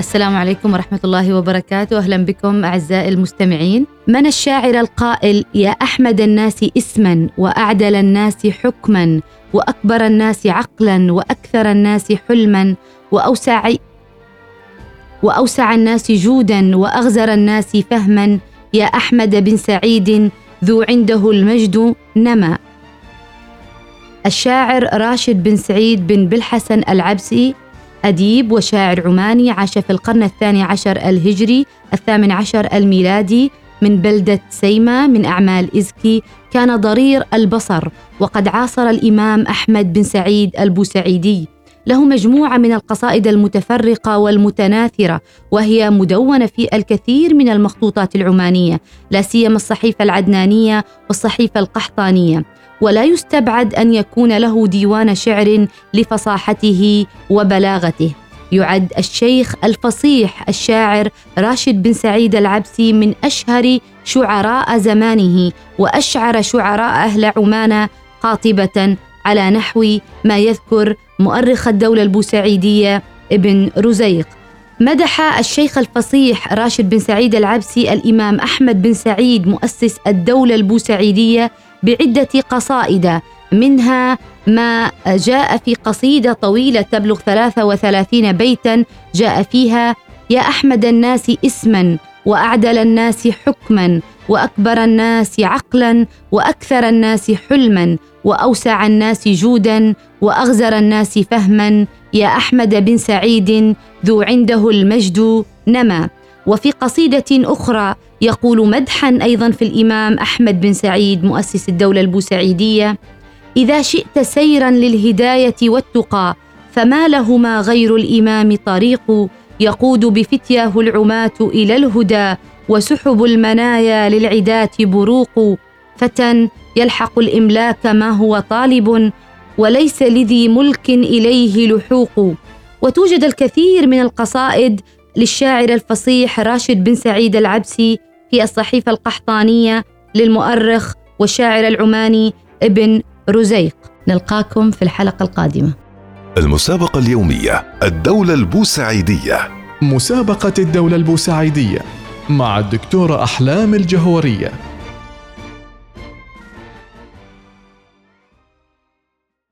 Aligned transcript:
السلام 0.00 0.36
عليكم 0.36 0.72
ورحمة 0.72 1.00
الله 1.04 1.34
وبركاته. 1.34 1.98
أهلا 1.98 2.16
بكم 2.16 2.64
أعزائي 2.64 3.08
المستمعين. 3.08 3.86
من 4.08 4.26
الشاعر 4.26 4.80
القائل 4.80 5.44
يا 5.54 5.70
أحمد 5.70 6.20
الناس 6.20 6.64
اسما 6.76 7.28
وأعدل 7.38 7.94
الناس 7.94 8.46
حكما 8.46 9.20
وأكبر 9.52 10.06
الناس 10.06 10.46
عقلا 10.46 11.12
وأكثر 11.12 11.70
الناس 11.70 12.12
حلما 12.28 12.74
وأوسع 13.12 13.70
وأوسع 15.22 15.74
الناس 15.74 16.12
جودا 16.12 16.76
وأغزر 16.76 17.32
الناس 17.34 17.76
فهما. 17.76 18.38
يا 18.72 18.84
أحمد 18.84 19.44
بن 19.44 19.56
سعيد 19.56 20.30
ذو 20.64 20.82
عنده 20.82 21.30
المجد 21.30 21.94
نما. 22.16 22.58
الشاعر 24.26 24.88
راشد 24.94 25.42
بن 25.42 25.56
سعيد 25.56 26.06
بن 26.06 26.26
بالحسن 26.26 26.82
العبسي 26.88 27.54
أديب 28.04 28.52
وشاعر 28.52 29.08
عماني 29.08 29.50
عاش 29.50 29.78
في 29.78 29.90
القرن 29.90 30.22
الثاني 30.22 30.62
عشر 30.62 30.96
الهجري 30.96 31.66
الثامن 31.92 32.30
عشر 32.30 32.68
الميلادي. 32.72 33.50
من 33.82 33.96
بلدة 33.96 34.40
سيما 34.50 35.06
من 35.06 35.24
أعمال 35.24 35.76
إزكي 35.76 36.22
كان 36.50 36.76
ضرير 36.76 37.24
البصر 37.34 37.88
وقد 38.20 38.48
عاصر 38.48 38.90
الإمام 38.90 39.42
أحمد 39.42 39.92
بن 39.92 40.02
سعيد 40.02 40.50
البوسعيدي. 40.60 41.48
له 41.86 42.04
مجموعة 42.04 42.58
من 42.58 42.72
القصائد 42.72 43.26
المتفرقة 43.26 44.18
والمتناثرة 44.18 45.20
وهي 45.50 45.90
مدونة 45.90 46.46
في 46.46 46.68
الكثير 46.72 47.34
من 47.34 47.48
المخطوطات 47.48 48.16
العمانية 48.16 48.80
لا 49.10 49.22
سيما 49.22 49.56
الصحيفة 49.56 50.02
العدنانية 50.02 50.84
والصحيفة 51.08 51.60
القحطانية. 51.60 52.44
ولا 52.80 53.04
يستبعد 53.04 53.74
أن 53.74 53.94
يكون 53.94 54.38
له 54.38 54.66
ديوان 54.66 55.14
شعر 55.14 55.66
لفصاحته 55.94 57.06
وبلاغته. 57.30 58.12
يعد 58.52 58.92
الشيخ 58.98 59.54
الفصيح 59.64 60.48
الشاعر 60.48 61.08
راشد 61.38 61.82
بن 61.82 61.92
سعيد 61.92 62.34
العبسي 62.34 62.92
من 62.92 63.14
أشهر 63.24 63.78
شعراء 64.04 64.78
زمانه 64.78 65.52
وأشعر 65.78 66.42
شعراء 66.42 66.90
أهل 67.04 67.32
عمان 67.36 67.88
قاطبة 68.22 68.96
على 69.24 69.50
نحو 69.50 69.98
ما 70.24 70.38
يذكر 70.38 70.94
مؤرخ 71.18 71.68
الدولة 71.68 72.02
البوسعيدية 72.02 73.02
ابن 73.32 73.70
رزيق. 73.78 74.26
مدح 74.80 75.38
الشيخ 75.38 75.78
الفصيح 75.78 76.52
راشد 76.52 76.90
بن 76.90 76.98
سعيد 76.98 77.34
العبسي 77.34 77.92
الإمام 77.92 78.40
أحمد 78.40 78.82
بن 78.82 78.92
سعيد 78.94 79.48
مؤسس 79.48 79.96
الدولة 80.06 80.54
البوسعيدية 80.54 81.50
بعدة 81.82 82.28
قصائد 82.50 83.20
منها 83.52 84.18
ما 84.46 84.90
جاء 85.06 85.56
في 85.56 85.74
قصيدة 85.74 86.32
طويلة 86.32 86.80
تبلغ 86.80 87.18
33 87.26 88.32
بيتا 88.32 88.84
جاء 89.14 89.42
فيها 89.42 89.96
يا 90.30 90.40
أحمد 90.40 90.84
الناس 90.84 91.32
اسما 91.46 91.98
وأعدل 92.26 92.78
الناس 92.78 93.28
حكما 93.28 94.00
وأكبر 94.28 94.84
الناس 94.84 95.40
عقلا 95.40 96.06
وأكثر 96.32 96.88
الناس 96.88 97.30
حلما 97.30 97.96
وأوسع 98.24 98.86
الناس 98.86 99.28
جودا 99.28 99.94
وأغزر 100.20 100.78
الناس 100.78 101.18
فهما 101.18 101.86
يا 102.14 102.26
أحمد 102.26 102.84
بن 102.84 102.96
سعيد 102.96 103.76
ذو 104.06 104.22
عنده 104.22 104.70
المجد 104.70 105.44
نما. 105.66 106.08
وفي 106.46 106.70
قصيدة 106.70 107.24
أخرى 107.30 107.94
يقول 108.20 108.68
مدحا 108.68 109.18
أيضا 109.22 109.50
في 109.50 109.62
الإمام 109.62 110.18
أحمد 110.18 110.60
بن 110.60 110.72
سعيد 110.72 111.24
مؤسس 111.24 111.68
الدولة 111.68 112.00
البوسعيدية 112.00 112.98
إذا 113.56 113.82
شئت 113.82 114.18
سيرا 114.18 114.70
للهداية 114.70 115.56
والتقى 115.62 116.36
فما 116.72 117.08
لهما 117.08 117.60
غير 117.60 117.96
الإمام 117.96 118.56
طريق 118.66 119.28
يقود 119.60 120.04
بفتياه 120.06 120.72
العماة 120.76 121.32
إلى 121.40 121.76
الهدى 121.76 122.34
وسحب 122.68 123.24
المنايا 123.24 124.08
للعداة 124.08 124.70
بروق. 124.80 125.58
فتى 125.96 126.48
يلحق 126.76 127.18
الإملاك 127.18 127.86
ما 127.86 128.10
هو 128.10 128.42
طالب 128.50 129.12
وليس 129.58 130.02
لذي 130.02 130.48
ملك 130.48 130.90
إليه 130.90 131.72
لحوق. 131.72 132.34
وتوجد 132.82 133.24
الكثير 133.24 133.86
من 133.86 134.00
القصائد 134.00 134.80
للشاعر 135.16 135.68
الفصيح 135.68 136.40
راشد 136.40 136.84
بن 136.84 136.94
سعيد 136.94 137.36
العبسي 137.36 137.98
في 138.30 138.42
الصحيفة 138.42 138.92
القحطانية 138.92 139.84
للمؤرخ 140.14 140.92
والشاعر 141.18 141.66
العماني 141.66 142.34
ابن 142.62 143.02
رزيق. 143.30 143.76
نلقاكم 144.08 144.70
في 144.70 144.82
الحلقة 144.82 145.22
القادمة. 145.22 145.72
المسابقة 146.38 146.98
اليومية 146.98 147.64
الدولة 147.82 148.34
البوسعيدية. 148.34 149.48
مسابقة 149.82 150.52
الدولة 150.58 150.96
البوسعيدية 150.96 151.78
مع 152.28 152.58
الدكتورة 152.58 153.24
أحلام 153.24 153.74
الجهورية. 153.74 154.52